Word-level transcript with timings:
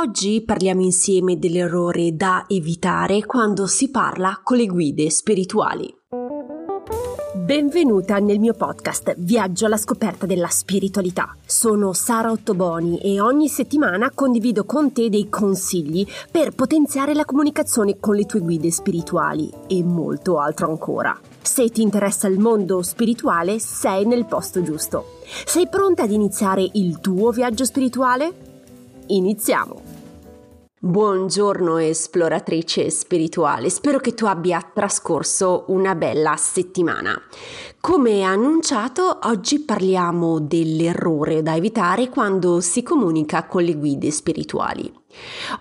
Oggi 0.00 0.40
parliamo 0.40 0.80
insieme 0.80 1.38
dell'errore 1.38 2.16
da 2.16 2.46
evitare 2.48 3.26
quando 3.26 3.66
si 3.66 3.90
parla 3.90 4.40
con 4.42 4.56
le 4.56 4.64
guide 4.64 5.10
spirituali. 5.10 5.94
Benvenuta 7.34 8.18
nel 8.18 8.38
mio 8.38 8.54
podcast 8.54 9.14
Viaggio 9.18 9.66
alla 9.66 9.76
scoperta 9.76 10.24
della 10.24 10.48
spiritualità. 10.48 11.36
Sono 11.44 11.92
Sara 11.92 12.30
Ottoboni 12.30 12.98
e 13.00 13.20
ogni 13.20 13.48
settimana 13.48 14.10
condivido 14.10 14.64
con 14.64 14.90
te 14.90 15.10
dei 15.10 15.28
consigli 15.28 16.06
per 16.30 16.54
potenziare 16.54 17.12
la 17.12 17.26
comunicazione 17.26 17.98
con 18.00 18.14
le 18.14 18.24
tue 18.24 18.40
guide 18.40 18.70
spirituali 18.70 19.50
e 19.66 19.84
molto 19.84 20.38
altro 20.38 20.70
ancora. 20.70 21.14
Se 21.42 21.68
ti 21.68 21.82
interessa 21.82 22.26
il 22.26 22.38
mondo 22.38 22.80
spirituale, 22.80 23.58
sei 23.58 24.06
nel 24.06 24.24
posto 24.24 24.62
giusto. 24.62 25.18
Sei 25.44 25.68
pronta 25.68 26.04
ad 26.04 26.10
iniziare 26.10 26.66
il 26.72 27.00
tuo 27.00 27.32
viaggio 27.32 27.66
spirituale? 27.66 28.48
Iniziamo! 29.08 29.89
Buongiorno 30.82 31.76
esploratrice 31.76 32.88
spirituale, 32.88 33.68
spero 33.68 33.98
che 33.98 34.14
tu 34.14 34.24
abbia 34.24 34.66
trascorso 34.72 35.64
una 35.66 35.94
bella 35.94 36.36
settimana. 36.38 37.20
Come 37.78 38.22
annunciato, 38.22 39.18
oggi 39.24 39.60
parliamo 39.60 40.40
dell'errore 40.40 41.42
da 41.42 41.54
evitare 41.54 42.08
quando 42.08 42.62
si 42.62 42.82
comunica 42.82 43.44
con 43.44 43.62
le 43.62 43.74
guide 43.74 44.10
spirituali. 44.10 44.99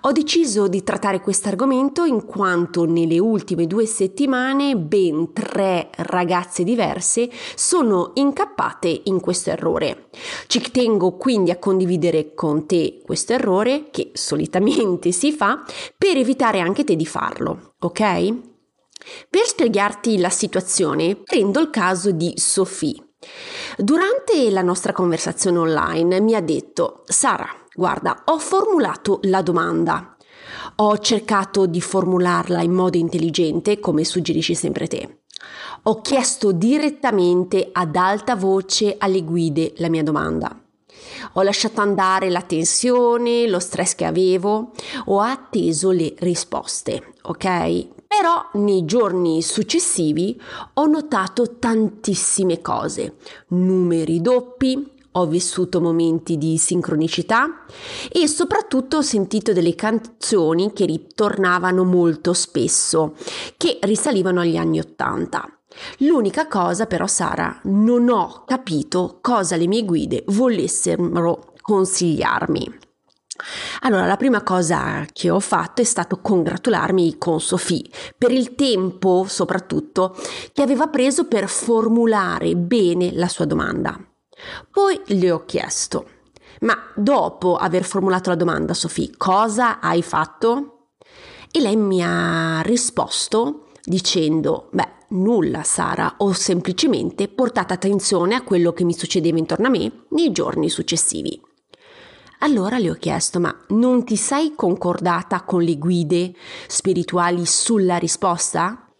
Ho 0.02 0.12
deciso 0.12 0.67
di 0.67 0.84
trattare 0.84 1.21
questo 1.21 1.48
argomento 1.48 2.03
in 2.05 2.26
quanto 2.26 2.85
nelle 2.85 3.20
ultime 3.20 3.66
due 3.67 3.85
settimane 3.85 4.75
ben 4.75 5.34
tre 5.34 5.89
ragazze 5.98 6.63
diverse 6.63 7.30
sono 7.55 8.12
incappate 8.13 9.02
in 9.05 9.20
questo 9.20 9.49
errore. 9.49 10.09
Ci 10.48 10.72
tengo 10.72 11.17
quindi 11.17 11.52
a 11.52 11.58
condividere 11.58 12.34
con 12.34 12.66
te 12.67 13.02
questo 13.03 13.34
errore 13.34 13.89
che 13.89 14.12
solitamente 14.13 15.12
si 15.12 15.31
fa 15.31 15.63
per 15.97 16.17
evitare 16.17 16.59
anche 16.59 16.84
te 16.84 16.95
di 16.95 17.05
farlo, 17.05 17.73
ok? 17.80 18.34
Per 19.30 19.45
spiegarti 19.45 20.19
la 20.19 20.30
situazione, 20.30 21.16
prendo 21.16 21.59
il 21.59 21.69
caso 21.69 22.11
di 22.11 22.34
Sophie. 22.36 23.03
Durante 23.78 24.50
la 24.50 24.61
nostra 24.61 24.94
conversazione 24.94 25.58
online 25.58 26.19
mi 26.22 26.36
ha 26.36 26.41
detto 26.41 27.03
Sara, 27.06 27.47
Guarda, 27.80 28.23
ho 28.25 28.39
formulato 28.39 29.22
la 29.23 29.41
domanda. 29.41 30.17
Ho 30.75 30.97
cercato 30.97 31.66
di 31.66 31.80
formularla 31.80 32.61
in 32.61 32.73
modo 32.73 32.97
intelligente, 32.97 33.80
come 33.80 34.03
suggerisci 34.03 34.53
sempre 34.53 34.88
te. 34.88 35.19
Ho 35.83 36.02
chiesto 36.02 36.52
direttamente 36.52 37.69
ad 37.72 37.95
alta 37.95 38.35
voce 38.35 38.97
alle 38.97 39.23
guide 39.23 39.75
la 39.77 39.88
mia 39.88 40.03
domanda. 40.03 40.61
Ho 41.33 41.41
lasciato 41.41 41.80
andare 41.80 42.30
la 42.30 42.41
tensione, 42.41 43.47
lo 43.47 43.59
stress 43.59 43.95
che 43.95 44.03
avevo, 44.03 44.72
ho 45.05 45.22
atteso 45.22 45.91
le 45.91 46.16
risposte, 46.17 47.13
ok? 47.22 47.88
Però 48.05 48.50
nei 48.55 48.83
giorni 48.83 49.41
successivi 49.41 50.38
ho 50.73 50.85
notato 50.85 51.55
tantissime 51.57 52.59
cose, 52.59 53.16
numeri 53.47 54.19
doppi, 54.19 54.97
ho 55.12 55.26
vissuto 55.26 55.82
momenti 55.82 56.38
di 56.38 56.58
sincronicità 56.58 57.66
e 58.12 58.28
soprattutto 58.28 58.98
ho 58.98 59.02
sentito 59.02 59.54
delle 59.54 59.76
canzoni 59.76 60.72
che 60.74 60.86
ritornavano 60.86 61.84
molto 61.84 62.34
spesso, 62.34 63.16
che 63.58 63.80
risalivano 63.82 64.42
agli 64.42 64.58
anni 64.58 64.80
Ottanta. 64.80 65.48
L'unica 66.00 66.48
cosa 66.48 66.86
però, 66.86 67.08
Sara, 67.08 67.60
non 67.64 68.10
ho 68.10 68.44
capito 68.46 69.20
cosa 69.22 69.56
le 69.56 69.68
mie 69.68 69.86
guide 69.86 70.24
volessero 70.28 71.54
consigliarmi. 71.62 72.80
Allora, 73.82 74.06
la 74.06 74.18
prima 74.18 74.44
cosa 74.44 75.06
che 75.14 75.30
ho 75.30 75.40
fatto 75.40 75.82
è 75.82 75.86
stato 75.86 76.20
congratularmi 76.20 77.18
con 77.18 77.40
Sofì 77.40 77.90
per 78.18 78.32
il 78.32 78.56
tempo, 78.56 79.26
soprattutto, 79.28 80.16
che 80.52 80.62
aveva 80.62 80.88
preso 80.88 81.26
per 81.26 81.48
formulare 81.48 82.56
bene 82.56 83.14
la 83.14 83.30
sua 83.30 83.46
domanda. 83.46 84.09
Poi 84.72 85.01
le 85.05 85.31
ho 85.31 85.45
chiesto, 85.45 86.09
ma 86.61 86.77
dopo 86.95 87.55
aver 87.55 87.83
formulato 87.83 88.29
la 88.29 88.35
domanda, 88.35 88.73
Sofì, 88.73 89.13
cosa 89.16 89.79
hai 89.79 90.01
fatto? 90.01 90.89
E 91.51 91.59
lei 91.59 91.75
mi 91.75 92.03
ha 92.03 92.61
risposto 92.61 93.67
dicendo, 93.83 94.69
beh, 94.72 94.97
nulla 95.09 95.63
Sara, 95.63 96.16
ho 96.17 96.31
semplicemente 96.33 97.27
portato 97.27 97.73
attenzione 97.73 98.35
a 98.35 98.44
quello 98.44 98.73
che 98.73 98.83
mi 98.83 98.94
succedeva 98.94 99.38
intorno 99.38 99.67
a 99.67 99.72
me 99.72 100.05
nei 100.09 100.31
giorni 100.31 100.69
successivi. 100.69 101.41
Allora 102.41 102.77
le 102.77 102.91
ho 102.91 102.94
chiesto, 102.94 103.39
ma 103.39 103.53
non 103.69 104.06
ti 104.06 104.16
sei 104.16 104.53
concordata 104.56 105.44
con 105.44 105.61
le 105.61 105.77
guide 105.77 106.33
spirituali 106.67 107.45
sulla 107.45 107.97
risposta? 107.97 108.94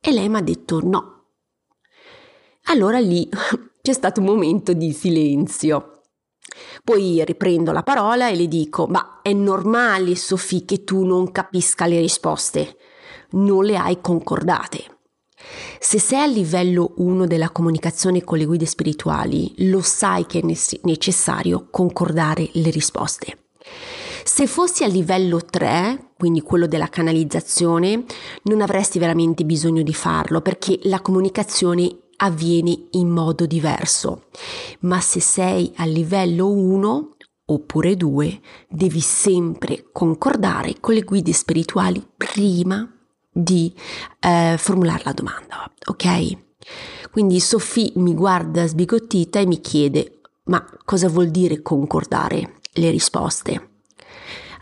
E 0.00 0.12
lei 0.12 0.28
mi 0.28 0.36
ha 0.36 0.42
detto 0.42 0.80
no. 0.84 1.24
Allora 2.64 2.98
lì 2.98 3.28
c'è 3.86 3.92
stato 3.92 4.18
un 4.18 4.26
momento 4.26 4.72
di 4.72 4.92
silenzio. 4.92 6.00
Poi 6.82 7.22
riprendo 7.24 7.70
la 7.70 7.84
parola 7.84 8.28
e 8.28 8.34
le 8.34 8.48
dico: 8.48 8.88
Ma 8.88 9.20
è 9.22 9.32
normale, 9.32 10.16
Sofì, 10.16 10.64
che 10.64 10.82
tu 10.82 11.04
non 11.04 11.30
capisca 11.30 11.86
le 11.86 12.00
risposte. 12.00 12.78
Non 13.30 13.64
le 13.64 13.76
hai 13.76 14.00
concordate. 14.00 14.98
Se 15.78 16.00
sei 16.00 16.20
a 16.20 16.26
livello 16.26 16.94
1 16.96 17.28
della 17.28 17.50
comunicazione 17.50 18.24
con 18.24 18.38
le 18.38 18.46
guide 18.46 18.66
spirituali, 18.66 19.54
lo 19.68 19.80
sai 19.82 20.26
che 20.26 20.40
è 20.40 20.78
necessario 20.82 21.68
concordare 21.70 22.48
le 22.54 22.70
risposte. 22.70 23.38
Se 24.24 24.48
fossi 24.48 24.82
a 24.82 24.88
livello 24.88 25.44
3, 25.44 26.14
quindi 26.18 26.40
quello 26.40 26.66
della 26.66 26.88
canalizzazione, 26.88 28.04
non 28.44 28.62
avresti 28.62 28.98
veramente 28.98 29.44
bisogno 29.44 29.82
di 29.82 29.94
farlo 29.94 30.40
perché 30.40 30.80
la 30.84 31.00
comunicazione 31.00 32.05
avviene 32.16 32.86
in 32.92 33.08
modo 33.08 33.46
diverso. 33.46 34.24
Ma 34.80 35.00
se 35.00 35.20
sei 35.20 35.72
a 35.76 35.84
livello 35.84 36.50
1 36.50 37.16
oppure 37.46 37.96
2, 37.96 38.40
devi 38.68 39.00
sempre 39.00 39.86
concordare 39.92 40.80
con 40.80 40.94
le 40.94 41.02
guide 41.02 41.32
spirituali 41.32 42.04
prima 42.16 42.90
di 43.30 43.72
eh, 44.20 44.56
formulare 44.58 45.02
la 45.04 45.12
domanda, 45.12 45.70
ok? 45.86 46.44
Quindi 47.10 47.38
Sofì 47.38 47.92
mi 47.96 48.14
guarda 48.14 48.66
sbigottita 48.66 49.38
e 49.38 49.46
mi 49.46 49.60
chiede, 49.60 50.20
ma 50.44 50.64
cosa 50.84 51.08
vuol 51.08 51.28
dire 51.28 51.62
concordare 51.62 52.60
le 52.72 52.90
risposte? 52.90 53.70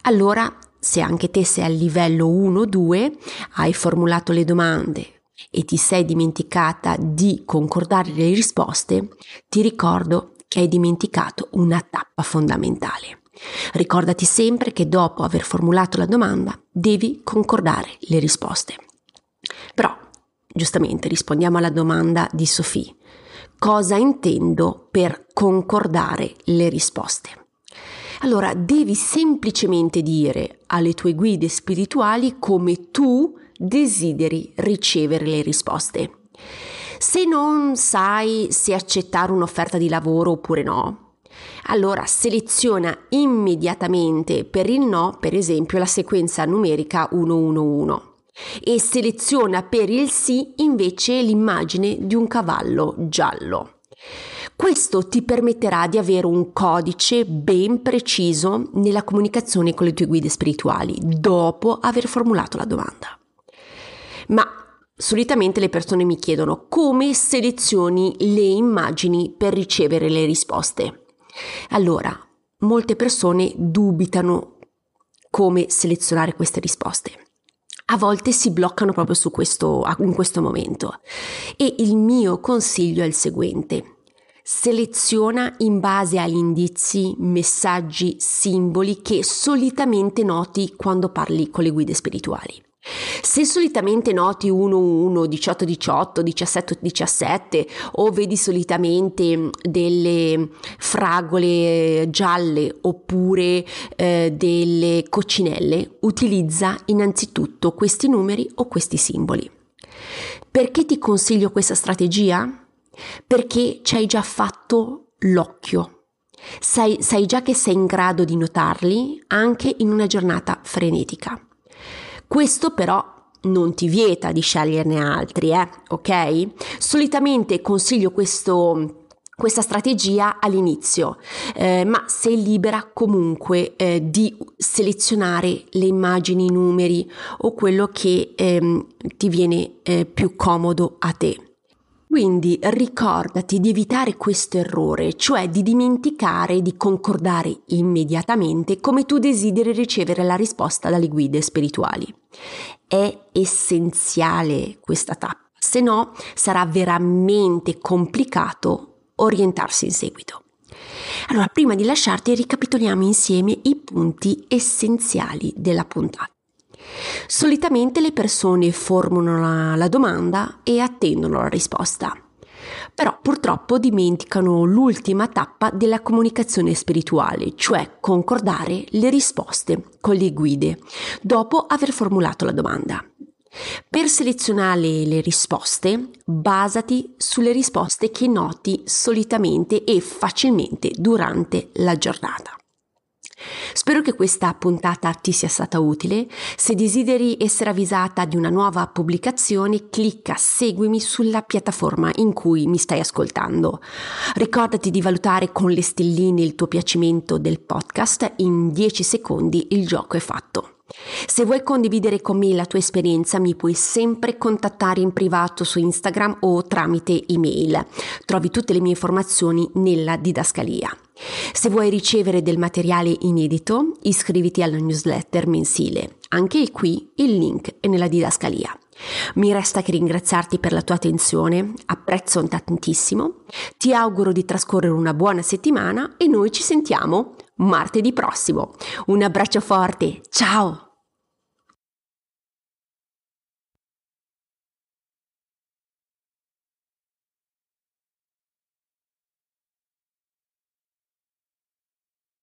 Allora, 0.02 0.52
se 0.78 1.00
anche 1.00 1.30
te 1.30 1.44
sei 1.44 1.64
a 1.64 1.68
livello 1.68 2.28
1-2, 2.28 3.12
hai 3.54 3.72
formulato 3.72 4.32
le 4.32 4.44
domande, 4.44 5.13
e 5.50 5.64
ti 5.64 5.76
sei 5.76 6.04
dimenticata 6.04 6.96
di 6.98 7.42
concordare 7.44 8.12
le 8.12 8.32
risposte, 8.32 9.08
ti 9.48 9.62
ricordo 9.62 10.34
che 10.48 10.60
hai 10.60 10.68
dimenticato 10.68 11.48
una 11.52 11.80
tappa 11.80 12.22
fondamentale. 12.22 13.22
Ricordati 13.72 14.24
sempre 14.24 14.72
che 14.72 14.88
dopo 14.88 15.22
aver 15.22 15.42
formulato 15.42 15.98
la 15.98 16.06
domanda 16.06 16.58
devi 16.70 17.20
concordare 17.24 17.88
le 18.00 18.18
risposte. 18.20 18.76
Però, 19.74 19.92
giustamente, 20.46 21.08
rispondiamo 21.08 21.58
alla 21.58 21.70
domanda 21.70 22.28
di 22.32 22.46
Sofì. 22.46 22.94
Cosa 23.58 23.96
intendo 23.96 24.88
per 24.90 25.26
concordare 25.32 26.34
le 26.44 26.68
risposte? 26.68 27.30
Allora, 28.20 28.54
devi 28.54 28.94
semplicemente 28.94 30.00
dire 30.00 30.60
alle 30.66 30.94
tue 30.94 31.14
guide 31.14 31.48
spirituali 31.48 32.36
come 32.38 32.90
tu 32.90 33.36
desideri 33.66 34.52
ricevere 34.56 35.26
le 35.26 35.42
risposte. 35.42 36.10
Se 36.98 37.24
non 37.24 37.76
sai 37.76 38.48
se 38.50 38.74
accettare 38.74 39.32
un'offerta 39.32 39.78
di 39.78 39.88
lavoro 39.88 40.32
oppure 40.32 40.62
no, 40.62 41.04
allora 41.64 42.04
seleziona 42.06 42.96
immediatamente 43.10 44.44
per 44.44 44.68
il 44.68 44.80
no, 44.80 45.16
per 45.18 45.34
esempio, 45.34 45.78
la 45.78 45.86
sequenza 45.86 46.44
numerica 46.44 47.08
111 47.10 48.12
e 48.62 48.80
seleziona 48.80 49.62
per 49.62 49.90
il 49.90 50.10
sì 50.10 50.54
invece 50.56 51.22
l'immagine 51.22 51.96
di 52.00 52.14
un 52.14 52.26
cavallo 52.26 52.94
giallo. 52.98 53.80
Questo 54.56 55.08
ti 55.08 55.22
permetterà 55.22 55.86
di 55.86 55.98
avere 55.98 56.26
un 56.26 56.52
codice 56.52 57.24
ben 57.24 57.82
preciso 57.82 58.70
nella 58.74 59.02
comunicazione 59.02 59.74
con 59.74 59.86
le 59.86 59.94
tue 59.94 60.06
guide 60.06 60.28
spirituali 60.28 60.96
dopo 61.00 61.78
aver 61.80 62.06
formulato 62.06 62.56
la 62.56 62.64
domanda. 62.64 63.18
Ma 64.28 64.46
solitamente 64.96 65.60
le 65.60 65.68
persone 65.68 66.04
mi 66.04 66.16
chiedono 66.16 66.66
come 66.68 67.14
selezioni 67.14 68.14
le 68.18 68.40
immagini 68.40 69.34
per 69.36 69.52
ricevere 69.52 70.08
le 70.08 70.24
risposte. 70.24 71.04
Allora, 71.70 72.16
molte 72.58 72.96
persone 72.96 73.52
dubitano 73.56 74.58
come 75.30 75.68
selezionare 75.68 76.34
queste 76.34 76.60
risposte. 76.60 77.10
A 77.86 77.96
volte 77.96 78.32
si 78.32 78.50
bloccano 78.50 78.92
proprio 78.92 79.14
su 79.14 79.30
questo, 79.30 79.84
in 79.98 80.14
questo 80.14 80.40
momento. 80.40 81.00
E 81.56 81.74
il 81.78 81.96
mio 81.96 82.40
consiglio 82.40 83.02
è 83.02 83.06
il 83.06 83.14
seguente. 83.14 83.96
Seleziona 84.42 85.54
in 85.58 85.80
base 85.80 86.18
agli 86.18 86.36
indizi, 86.36 87.14
messaggi, 87.18 88.16
simboli 88.18 89.02
che 89.02 89.22
solitamente 89.24 90.22
noti 90.22 90.74
quando 90.76 91.10
parli 91.10 91.50
con 91.50 91.64
le 91.64 91.70
guide 91.70 91.94
spirituali. 91.94 92.62
Se 93.22 93.44
solitamente 93.44 94.12
noti 94.12 94.50
1-1, 94.50 95.26
18-18, 95.26 96.22
17-17 96.22 97.66
o 97.92 98.10
vedi 98.10 98.36
solitamente 98.36 99.50
delle 99.62 100.48
fragole 100.78 102.08
gialle 102.10 102.76
oppure 102.82 103.64
eh, 103.96 104.32
delle 104.36 105.04
coccinelle, 105.08 105.96
utilizza 106.00 106.76
innanzitutto 106.86 107.72
questi 107.72 108.08
numeri 108.08 108.50
o 108.56 108.66
questi 108.66 108.98
simboli. 108.98 109.50
Perché 110.50 110.84
ti 110.84 110.98
consiglio 110.98 111.50
questa 111.50 111.74
strategia? 111.74 112.64
perché 113.26 113.80
ci 113.82 113.96
hai 113.96 114.06
già 114.06 114.22
fatto 114.22 115.14
l'occhio. 115.20 116.06
Sai, 116.60 116.98
sai 117.00 117.26
già 117.26 117.42
che 117.42 117.54
sei 117.54 117.74
in 117.74 117.86
grado 117.86 118.24
di 118.24 118.36
notarli 118.36 119.22
anche 119.28 119.74
in 119.78 119.90
una 119.90 120.06
giornata 120.06 120.60
frenetica. 120.62 121.40
Questo 122.34 122.70
però 122.72 123.00
non 123.42 123.74
ti 123.74 123.86
vieta 123.86 124.32
di 124.32 124.40
sceglierne 124.40 124.98
altri, 124.98 125.52
eh? 125.52 125.68
ok? 125.86 126.48
Solitamente 126.80 127.60
consiglio 127.60 128.10
questo, 128.10 129.06
questa 129.36 129.60
strategia 129.60 130.40
all'inizio, 130.40 131.18
eh, 131.54 131.84
ma 131.84 132.02
sei 132.08 132.42
libera 132.42 132.90
comunque 132.92 133.76
eh, 133.76 134.10
di 134.10 134.36
selezionare 134.56 135.62
le 135.70 135.86
immagini, 135.86 136.46
i 136.46 136.50
numeri 136.50 137.08
o 137.38 137.52
quello 137.52 137.86
che 137.92 138.32
ehm, 138.34 138.84
ti 139.16 139.28
viene 139.28 139.74
eh, 139.84 140.04
più 140.04 140.34
comodo 140.34 140.96
a 140.98 141.12
te. 141.12 141.53
Quindi 142.14 142.56
ricordati 142.62 143.58
di 143.58 143.70
evitare 143.70 144.16
questo 144.16 144.58
errore, 144.58 145.14
cioè 145.14 145.48
di 145.48 145.64
dimenticare 145.64 146.62
di 146.62 146.76
concordare 146.76 147.62
immediatamente 147.70 148.78
come 148.78 149.04
tu 149.04 149.18
desideri 149.18 149.72
ricevere 149.72 150.22
la 150.22 150.36
risposta 150.36 150.90
dalle 150.90 151.08
guide 151.08 151.42
spirituali. 151.42 152.06
È 152.86 153.18
essenziale 153.32 154.78
questa 154.78 155.16
tappa, 155.16 155.50
se 155.58 155.80
no 155.80 156.12
sarà 156.34 156.64
veramente 156.66 157.78
complicato 157.78 159.08
orientarsi 159.16 159.86
in 159.86 159.90
seguito. 159.90 160.44
Allora, 161.30 161.48
prima 161.48 161.74
di 161.74 161.82
lasciarti, 161.82 162.32
ricapitoliamo 162.32 163.02
insieme 163.02 163.58
i 163.60 163.74
punti 163.74 164.44
essenziali 164.46 165.52
della 165.56 165.84
puntata. 165.84 166.30
Solitamente 167.26 168.00
le 168.00 168.12
persone 168.12 168.72
formulano 168.72 169.40
la, 169.40 169.76
la 169.76 169.88
domanda 169.88 170.60
e 170.62 170.80
attendono 170.80 171.40
la 171.40 171.48
risposta. 171.48 172.16
Però 172.94 173.18
purtroppo 173.20 173.78
dimenticano 173.78 174.64
l'ultima 174.64 175.26
tappa 175.26 175.70
della 175.70 176.00
comunicazione 176.00 176.74
spirituale, 176.74 177.54
cioè 177.56 177.96
concordare 178.00 178.84
le 178.90 179.10
risposte 179.10 179.90
con 180.00 180.14
le 180.14 180.32
guide, 180.32 180.78
dopo 181.20 181.58
aver 181.66 181.92
formulato 181.92 182.44
la 182.44 182.52
domanda. 182.52 183.04
Per 183.88 184.08
selezionare 184.08 185.04
le 185.04 185.20
risposte, 185.20 186.10
basati 186.24 187.14
sulle 187.16 187.52
risposte 187.52 188.10
che 188.10 188.26
noti 188.26 188.82
solitamente 188.84 189.84
e 189.84 190.00
facilmente 190.00 190.90
durante 190.94 191.70
la 191.74 191.96
giornata. 191.96 192.56
Spero 193.72 194.02
che 194.02 194.14
questa 194.14 194.54
puntata 194.54 195.12
ti 195.12 195.32
sia 195.32 195.48
stata 195.48 195.80
utile. 195.80 196.26
Se 196.56 196.74
desideri 196.74 197.36
essere 197.40 197.70
avvisata 197.70 198.24
di 198.24 198.36
una 198.36 198.50
nuova 198.50 198.86
pubblicazione, 198.86 199.88
clicca 199.90 200.34
seguimi 200.36 201.00
sulla 201.00 201.42
piattaforma 201.42 202.10
in 202.16 202.32
cui 202.32 202.66
mi 202.66 202.78
stai 202.78 203.00
ascoltando. 203.00 203.80
Ricordati 204.34 204.90
di 204.90 205.00
valutare 205.00 205.52
con 205.52 205.70
le 205.70 205.82
stelline 205.82 206.42
il 206.42 206.54
tuo 206.54 206.66
piacimento 206.66 207.38
del 207.38 207.60
podcast. 207.60 208.32
In 208.36 208.72
10 208.72 209.02
secondi 209.02 209.68
il 209.70 209.86
gioco 209.86 210.16
è 210.16 210.20
fatto. 210.20 210.68
Se 211.26 211.44
vuoi 211.44 211.62
condividere 211.62 212.20
con 212.20 212.38
me 212.38 212.52
la 212.52 212.66
tua 212.66 212.78
esperienza 212.78 213.38
mi 213.38 213.54
puoi 213.54 213.74
sempre 213.74 214.36
contattare 214.36 215.00
in 215.00 215.12
privato 215.12 215.64
su 215.64 215.78
Instagram 215.78 216.38
o 216.40 216.62
tramite 216.64 217.24
email. 217.26 217.84
Trovi 218.24 218.50
tutte 218.50 218.72
le 218.72 218.80
mie 218.80 218.90
informazioni 218.90 219.68
nella 219.74 220.16
didascalia. 220.16 220.96
Se 221.52 221.68
vuoi 221.68 221.90
ricevere 221.90 222.42
del 222.42 222.58
materiale 222.58 223.16
inedito, 223.20 223.96
iscriviti 224.02 224.62
alla 224.62 224.76
newsletter 224.76 225.46
mensile. 225.46 226.16
Anche 226.30 226.70
qui 226.70 227.12
il 227.16 227.36
link 227.36 227.76
è 227.80 227.86
nella 227.86 228.08
didascalia. 228.08 228.76
Mi 229.34 229.52
resta 229.52 229.82
che 229.82 229.92
ringraziarti 229.92 230.58
per 230.58 230.72
la 230.72 230.82
tua 230.82 230.96
attenzione, 230.96 231.72
apprezzo 231.86 232.42
tantissimo, 232.46 233.42
ti 233.76 233.92
auguro 233.92 234.32
di 234.32 234.44
trascorrere 234.44 234.92
una 234.92 235.14
buona 235.14 235.42
settimana 235.42 236.14
e 236.16 236.26
noi 236.26 236.50
ci 236.52 236.62
sentiamo 236.62 237.34
martedì 237.56 238.12
prossimo. 238.12 238.74
Un 239.06 239.22
abbraccio 239.22 239.60
forte, 239.60 240.20
ciao! 240.30 240.83